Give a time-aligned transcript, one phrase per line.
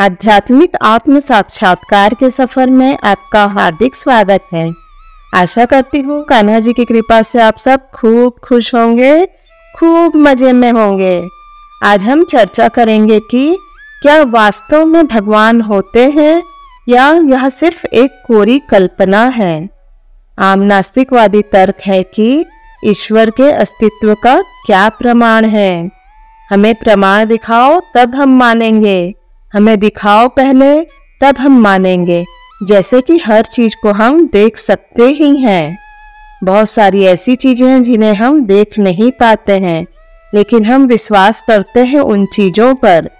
[0.00, 4.72] आध्यात्मिक आत्म साक्षात्कार के सफ़र में आपका हार्दिक स्वागत है।
[5.34, 9.26] आशा करती हूँ कान्हा जी की कृपा से आप सब खूब खुश होंगे,
[9.78, 11.28] खूब मज़े में होंगे।
[11.84, 13.58] आज हम चर्चा करेंगे कि
[14.02, 16.42] क्या वास्तव में भगवान होते हैं
[16.88, 19.68] या यह सिर्फ़ एक कोरी कल्पना है?
[20.38, 22.44] आम नास्तिकवादी तर्क है कि
[22.84, 25.90] ईश्वर के अस्तित्व का क्या प्रमाण है।
[26.50, 29.14] हमें प्रमाण दिखाओ तब हम मानेंगे।
[29.54, 30.80] हमें दिखाओ पहले,
[31.20, 32.24] तब हम मानेंगे,
[32.62, 35.78] जैसे कि हर चीज़ को हम देख सकते ही हैं।
[36.44, 39.86] बहुत सारी ऐसी चीज़ें हैं जिन्हें हम देख नहीं पाते हैं,
[40.34, 43.10] लेकिन हम विश्वास करते हैं उन चीज़ों पर,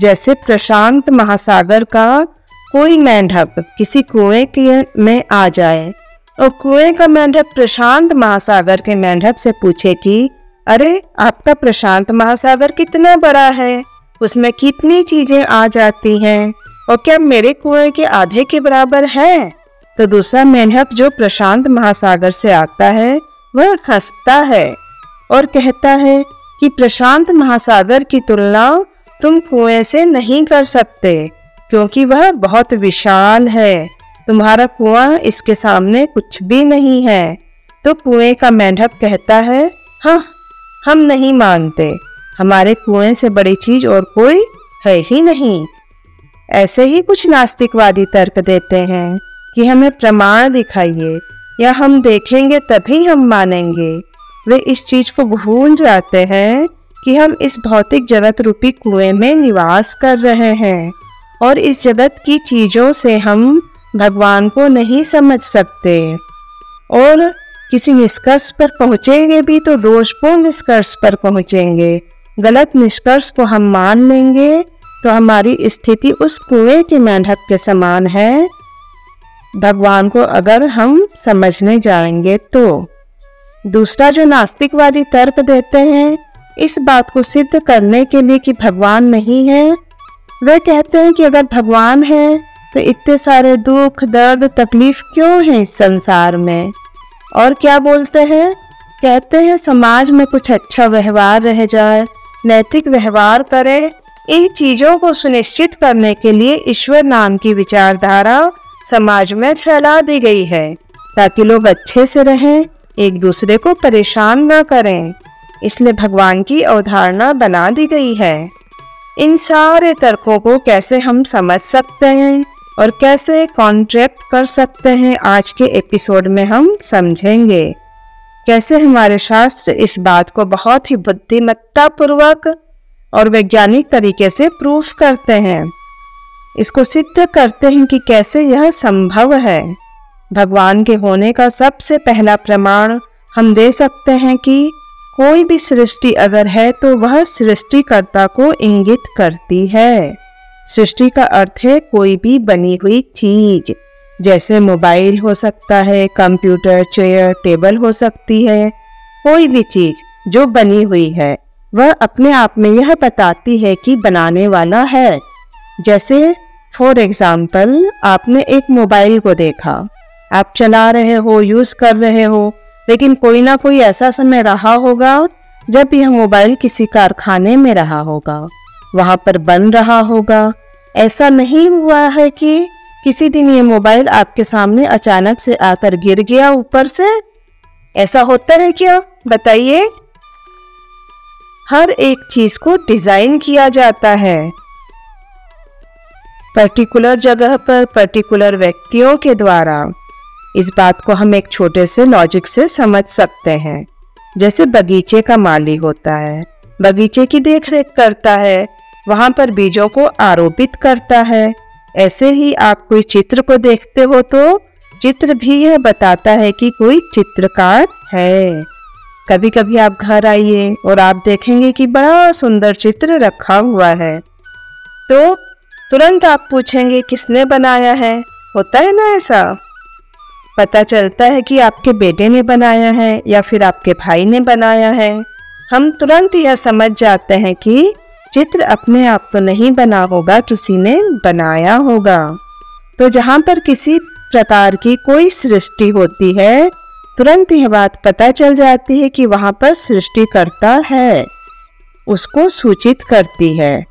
[0.00, 2.26] जैसे प्रशांत महासागर का
[2.72, 5.92] कोई मेंढक किसी कुएँ के में आ जाए।
[6.40, 10.30] और कुएँ का मेंढक प्रशांत महासागर के मेंढक से पूछे कि,
[10.66, 13.89] अरे, आपका प्रशांत महासागर कितना बड़ा है?
[14.20, 16.52] उसमें कितनी चीज़ें आ जाती हैं?
[16.90, 19.52] और क्या मेरे कुएँ के आधे के बराबर है?
[19.98, 23.18] तो दूसरा मेंढक जो प्रशांत महासागर से आता है,
[23.54, 24.74] वह हंसता है
[25.30, 26.22] और कहता है
[26.60, 28.84] कि प्रशांत महासागर की तुलना
[29.20, 31.30] तुम कुएँ से नहीं कर सकते,
[31.70, 33.88] क्योंकि वह बहुत विशाल है।
[34.28, 37.36] तुम्हारा कुआँ इसके सामने कुछ भी नहीं है।
[37.84, 39.70] तो कुएँ का मेंढक कहता है
[40.04, 40.22] हाँ
[40.86, 41.92] हम नहीं मानते।
[42.40, 44.44] हमारे कुएँ से बड़ी चीज़ और कोई
[44.86, 45.66] है ही नहीं।
[46.50, 49.18] ऐसे ही कुछ नास्तिकवादी तर्क देते हैं
[49.54, 51.18] कि हमें प्रमाण दिखाइए,
[51.60, 53.96] या हम देखेंगे तभी हम मानेंगे।
[54.48, 56.66] वे इस चीज़ को भूल जाते हैं
[57.04, 60.92] कि हम इस भौतिक जगत रूपी कुएँ में निवास कर रहे हैं,
[61.42, 63.60] और इस जगत की चीज़ों से हम
[63.96, 66.16] भगवान को नहीं समझ सकते।
[66.90, 67.28] और
[67.70, 72.00] किसी निष्कर्ष पर पहुँचेंगे भी तो दोषपूर्ण निष्कर्ष पर पहुँचेंगे।
[72.40, 74.62] गलत निष्कर्ष को हम मान लेंगे
[75.02, 78.48] तो हमारी स्थिति उस कुएँ के मेंढक के समान है।
[79.56, 82.86] भगवान को अगर हम समझने जाएँगे तो।
[83.66, 86.18] दूसरा जो नास्तिकवादी तर्क देते हैं,
[86.58, 89.76] इस बात को सिद्ध करने के लिए कि भगवान नहीं है,
[90.44, 92.38] वे कहते हैं कि अगर भगवान है
[92.74, 96.72] तो इतने सारे दुख, दर्द, तकलीफ़ क्यों है इस संसार में?
[97.36, 98.54] और क्या बोलते हैं?
[99.02, 102.06] कहते हैं, समाज में कुछ अच्छा व्यवहार रह जाए
[102.46, 103.90] नैतिक व्यवहार करें।
[104.28, 108.50] इन चीज़ों को सुनिश्चित करने के लिए ईश्वर नाम की विचारधारा
[108.90, 110.74] समाज में फैला दी गई है,
[111.16, 112.66] ताकि लोग अच्छे से रहें,
[112.98, 115.12] एक दूसरे को परेशान न करें।
[115.62, 118.48] इसलिए भगवान की अवधारणा बना दी गई है।
[119.18, 122.44] इन सारे तर्कों को कैसे हम समझ सकते हैं
[122.78, 127.74] और कैसे कॉन्ट्रैक्ट कर सकते हैं, आज के एपिसोड में हम समझेंगे।
[128.46, 132.54] कैसे हमारे शास्त्र इस बात को बहुत ही बुद्धिमत्ता पूर्वक
[133.14, 135.70] और वैज्ञानिक तरीके से प्रूफ करते हैं।
[136.58, 139.76] इसको सिद्ध करते हैं कि कैसे यह संभव है।
[140.32, 142.98] भगवान के होने का सबसे पहला प्रमाण
[143.34, 144.70] हम दे सकते हैं कि
[145.16, 150.16] कोई भी सृष्टि अगर है तो वह सृष्टिकर्ता को इंगित करती है।
[150.68, 153.72] सृष्टि का अर्थ है कोई भी बनी हुई चीज़।
[154.20, 158.70] जैसे मोबाइल हो सकता है, कंप्यूटर, चेयर, टेबल हो सकती है,
[159.24, 159.96] कोई भी चीज़
[160.28, 161.36] जो बनी हुई है,
[161.72, 165.18] वह अपने आप में यह बताती है कि बनाने वाला है।
[165.80, 166.34] जैसे
[166.74, 169.72] फॉर एग्ज़ाम्पल आपने एक मोबाइल को देखा।
[170.32, 172.52] आप चला रहे हो यूज़ कर रहे हो,
[172.88, 175.28] लेकिन कोई ना कोई ऐसा समय रहा होगा
[175.70, 178.46] जब यह मोबाइल किसी कारखाने में रहा होगा।
[178.94, 180.52] वहाँ पर बन रहा होगा।
[180.94, 182.66] ऐसा नहीं हुआ है कि
[183.04, 187.20] किसी दिन ये मोबाइल आपके सामने अचानक से आकर गिर गया ऊपर से?
[187.96, 189.02] ऐसा होता है क्या?
[189.28, 189.90] बताइए।
[191.70, 194.50] हर एक चीज़ को डिज़ाइन किया जाता है।
[196.56, 199.92] पर्टिकुलर जगह पर पर्टिकुलर व्यक्तियों के द्वारा।
[200.56, 203.86] इस बात को हम एक छोटे से लॉजिक से समझ सकते हैं।
[204.38, 206.44] जैसे बगीचे का माली होता है।
[206.82, 208.68] बगीचे की देखरेख करता है।
[209.08, 214.22] वहाँ पर बीजों को आरोपित करता है। ऐसे ही आप कोई चित्र को देखते हो
[214.22, 214.58] तो
[215.02, 218.64] चित्र भी यह बताता है कि कोई चित्रकार है।
[219.28, 224.18] कभी कभी आप घर आइए और आप देखेंगे कि बड़ा सुंदर चित्र रखा हुआ है।
[225.08, 225.34] तो
[225.90, 228.18] तुरंत आप पूछेंगे, किसने बनाया है?
[228.56, 229.56] होता है ना ऐसा?
[230.58, 234.90] पता चलता है कि आपके बेटे ने बनाया है या फिर आपके भाई ने बनाया
[234.90, 235.12] है।
[235.70, 237.94] हम तुरंत यह समझ जाते हैं कि
[238.32, 242.36] चित्र अपने आप तो नहीं बना होगा, किसी ने बनाया होगा।
[242.98, 246.68] तो जहाँ पर किसी प्रकार की कोई सृष्टि होती है,
[247.18, 251.24] तुरंत यह बात पता चल जाती है कि वहाँ पर सृष्टिकर्ता है।
[252.06, 253.84] उसको सूचित करती है।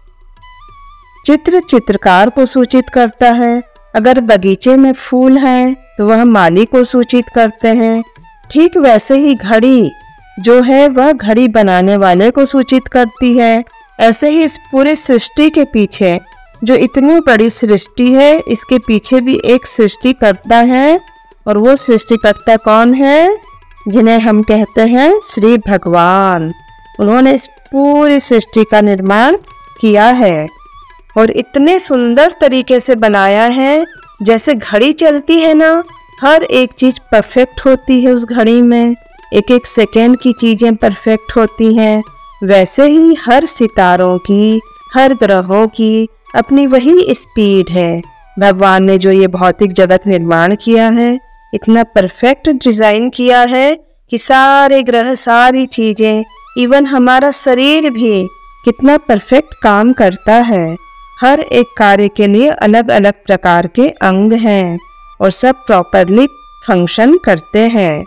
[1.26, 3.62] चित्र चित्रकार को सूचित करता है।
[3.94, 8.04] अगर बगीचे में फूल हैं तो वह माली को सूचित करते हैं।
[8.52, 9.92] ठीक वैसे ही घड़ी,
[10.40, 13.64] जो है वह घड़ी बनाने वाले को सूचित करती है।
[14.00, 16.20] ऐसे ही इस पूरे सृष्टि के पीछे,
[16.64, 21.00] जो इतनी बड़ी सृष्टि है, इसके पीछे भी एक सृष्टि करता है,
[21.48, 23.38] और वो सृष्टिकर्ता कौन है?
[23.88, 26.54] जिन्हें हम कहते हैं श्री भगवान।
[27.00, 29.38] उन्होंने इस पूरी सृष्टि का निर्माण
[29.82, 30.48] किया है,
[31.18, 33.86] और इतने सुंदर तरीके से बनाया है,
[34.22, 35.84] जैसे घड़ी चलती है ना,
[36.22, 38.96] हर एक चीज़ परफेक्ट होती है उस घड़ी में।
[39.34, 42.04] एक एक सेकेंड की चीज़ें परफेक्ट होती हैं।
[42.42, 44.60] वैसे ही हर सितारों की,
[44.94, 48.02] हर ग्रहों की अपनी वही स्पीड है।
[48.40, 51.20] भगवान ने जो ये भौतिक जगत निर्माण किया है,
[51.54, 53.76] इतना परफेक्ट डिज़ाइन किया है
[54.12, 56.24] कि सारे ग्रह, सारी चीज़ें
[56.58, 58.24] इवन हमारा शरीर भी
[58.66, 60.76] कितना परफेक्ट काम करता है।
[61.22, 64.80] हर एक कार्य के लिए अलग अलग प्रकार के अंग हैं
[65.22, 66.28] और सब प्रॉपरली
[66.68, 68.04] फ़ंक्शन करते हैं।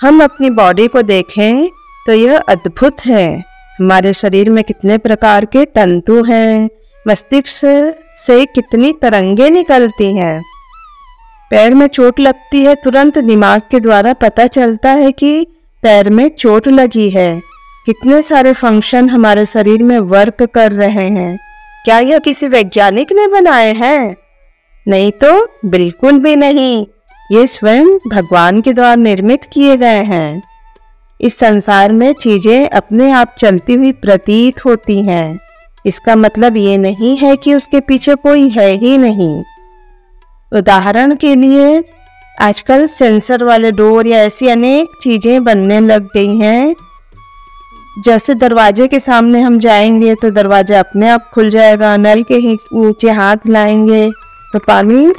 [0.00, 1.68] हम अपनी बॉडी को देखें
[2.06, 3.49] तो यह अद्भुत है।
[3.80, 6.70] हमारे शरीर में कितने प्रकार के तंतु हैं,
[7.08, 10.42] मस्तिष्क से कितनी तरंगे निकलती हैं।
[11.50, 15.46] पैर में चोट लगती है, तुरंत दिमाग के द्वारा पता चलता है कि
[15.82, 17.40] पैर में चोट लगी है।
[17.86, 21.38] कितने सारे फ़ंक्शन हमारे शरीर में वर्क कर रहे हैं।
[21.84, 24.16] क्या यह किसी वैज्ञानिक ने बनाए हैं?
[24.88, 26.86] नहीं तो बिल्कुल भी नहीं।
[27.32, 30.49] ये स्वयं भगवान के द्वारा निर्मित किए गए हैं।
[31.20, 35.38] इस संसार में चीज़ें अपने आप चलती हुई प्रतीत होती हैं।
[35.84, 39.42] इसका मतलब ये नहीं है कि उसके पीछे कोई है ही नहीं।
[40.52, 41.82] उदाहरण के लिए,
[42.40, 46.74] आजकल सेंसर वाले डोर या ऐसी अनेक चीज़ें बनने लग गई हैं।
[48.04, 53.10] जैसे दरवाजे के सामने हम जाएँगे तो दरवाज़ा अपने आप खुल जाएगा, नल के नीचे
[53.10, 54.10] हाथ लाएँगे
[54.52, 55.12] तो पानी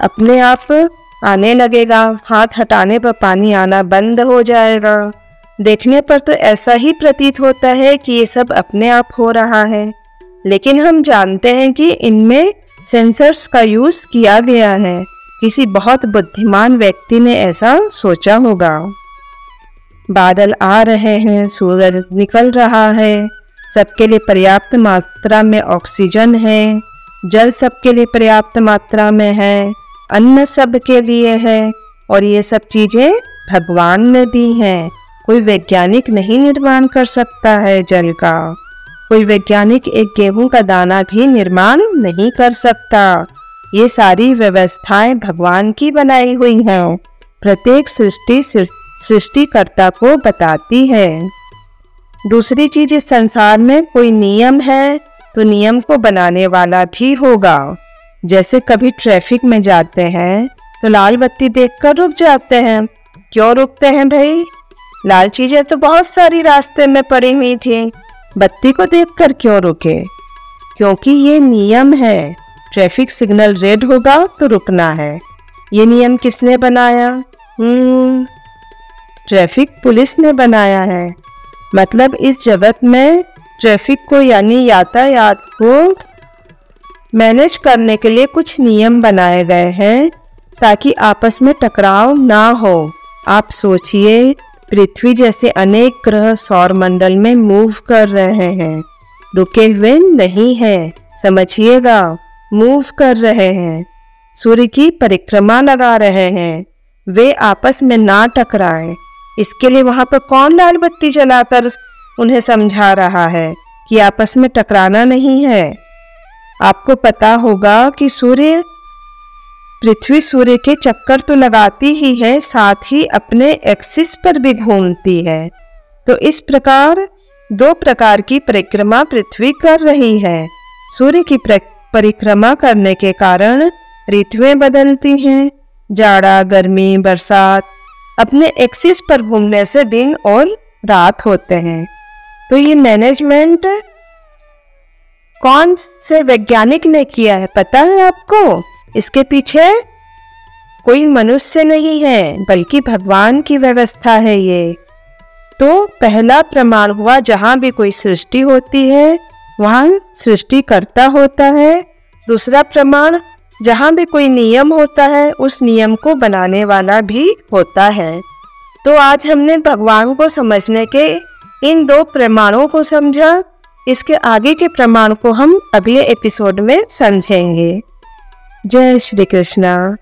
[0.00, 0.90] अपने आप
[1.24, 5.12] आने लगेगा, हाथ हटाने पर पानी आना बंद हो जाएगा।
[5.60, 9.64] देखने पर तो ऐसा ही प्रतीत होता है कि ये सब अपने आप हो रहा
[9.64, 9.92] है।
[10.46, 12.54] लेकिन हम जानते हैं कि इनमें
[12.90, 15.04] सेंसर्स का यूज़ किया गया है।
[15.40, 18.92] किसी बहुत बुद्धिमान व्यक्ति ने ऐसा सोचा होगा।
[20.10, 23.28] बादल आ रहे हैं, सूरज निकल रहा है।
[23.74, 26.80] सबके लिए पर्याप्त मात्रा में ऑक्सीजन है।
[27.26, 29.72] जल सबके लिए पर्याप्त मात्रा में है।
[30.10, 31.72] अन्न सबके लिए है।
[32.10, 33.14] और ये सब चीज़ें
[33.52, 34.90] भगवान ने दी हैं।
[35.26, 38.54] कोई वैज्ञानिक नहीं निर्माण कर सकता है जल का।
[39.08, 43.26] कोई वैज्ञानिक एक गेहूँ का दाना भी निर्माण नहीं कर सकता।
[43.74, 46.96] ये सारी व्यवस्थाएँ भगवान की बनाई हुई हैं।
[47.42, 51.28] प्रत्येक सृष्टि सृष्टिकर्ता को बताती है।
[52.30, 54.98] दूसरी चीज़ इस संसार में कोई नियम है
[55.34, 57.76] तो नियम को बनाने वाला भी होगा।
[58.22, 60.46] जैसे कभी ट्रैफ़िक में जाते हैं
[60.82, 62.86] तो लाल बत्ती देखकर रुक जाते हैं।
[63.32, 64.44] क्यों रुकते हैं भाई?
[65.06, 67.84] लाल चीज़ें तो बहुत सारी रास्ते में पड़ी हुई थी।
[68.38, 69.98] बत्ती को देखकर क्यों रुके?
[70.76, 72.34] क्योंकि ये नियम है।
[72.72, 75.18] ट्रैफ़िक सिग्नल रेड होगा तो रुकना है।
[75.72, 77.08] ये नियम किसने बनाया?
[77.58, 78.26] हम्म
[79.28, 81.14] ट्रैफ़िक पुलिस ने बनाया है।
[81.74, 83.22] मतलब इस जगत में
[83.60, 85.94] ट्रैफ़िक को यानी यातायात को
[87.14, 90.10] मैनेज करने के लिए कुछ नियम बनाए गए हैं
[90.58, 92.90] ताकि आपस में टकराव ना हो।
[93.28, 94.34] आप सोचिए
[94.70, 98.82] पृथ्वी जैसे अनेक ग्रह सौर मंडल में मूव कर रहे हैं।
[99.36, 100.92] रुके हुए नहीं है।
[101.22, 102.16] समझिएगा
[102.52, 103.86] मूव कर रहे हैं।
[104.36, 106.66] सूर्य की परिक्रमा लगा रहे हैं।
[107.08, 108.94] वे आपस में ना टकराएँ।
[109.38, 111.70] इसके लिए वहाँ पर कौन लाल बत्ती जलाकर
[112.18, 113.54] उन्हें समझा रहा है
[113.88, 115.78] कि आपस में टकराना नहीं है?
[116.62, 118.64] आपको पता होगा कि सूर्य
[119.82, 125.24] पृथ्वी सूर्य के चक्कर तो लगाती ही है, साथ ही अपने एक्सिस पर भी घूमती
[125.24, 125.48] है।
[126.06, 127.08] तो इस प्रकार,
[127.52, 130.46] दो प्रकार की परिक्रमा पृथ्वी कर रही है।
[130.98, 131.36] सूर्य की
[131.94, 133.70] परिक्रमा करने के कारण
[134.10, 135.50] ऋतुएँ बदलती हैं।
[135.92, 137.62] जाड़ा, गर्मी, बरसात
[138.18, 140.48] अपने एक्सिस पर घूमने से दिन और
[140.84, 141.86] रात होते हैं।
[142.50, 143.66] तो ये मैनेजमेंट
[145.42, 148.62] कौन से वैज्ञानिक ने किया है, पता है आपको?
[148.96, 149.82] इसके पीछे
[150.84, 154.76] कोई मनुष्य नहीं है, बल्कि भगवान की व्यवस्था है ये।
[155.60, 159.18] तो पहला प्रमाण हुआ, जहाँ भी कोई सृष्टि होती है,
[159.60, 161.82] वहाँ सृष्टि करता होता है।
[162.28, 163.18] दूसरा प्रमाण,
[163.62, 168.20] जहाँ भी कोई नियम होता है, उस नियम को बनाने वाला भी होता है।
[168.84, 171.18] तो आज हमने भगवान को समझने के
[171.70, 173.44] इन दो प्रमाणों को समझा।
[173.88, 177.80] इसके आगे के प्रमाण को हम अगले एपिसोड में समझेंगे।
[178.66, 179.98] જય શ્રી કૃષ્ણ.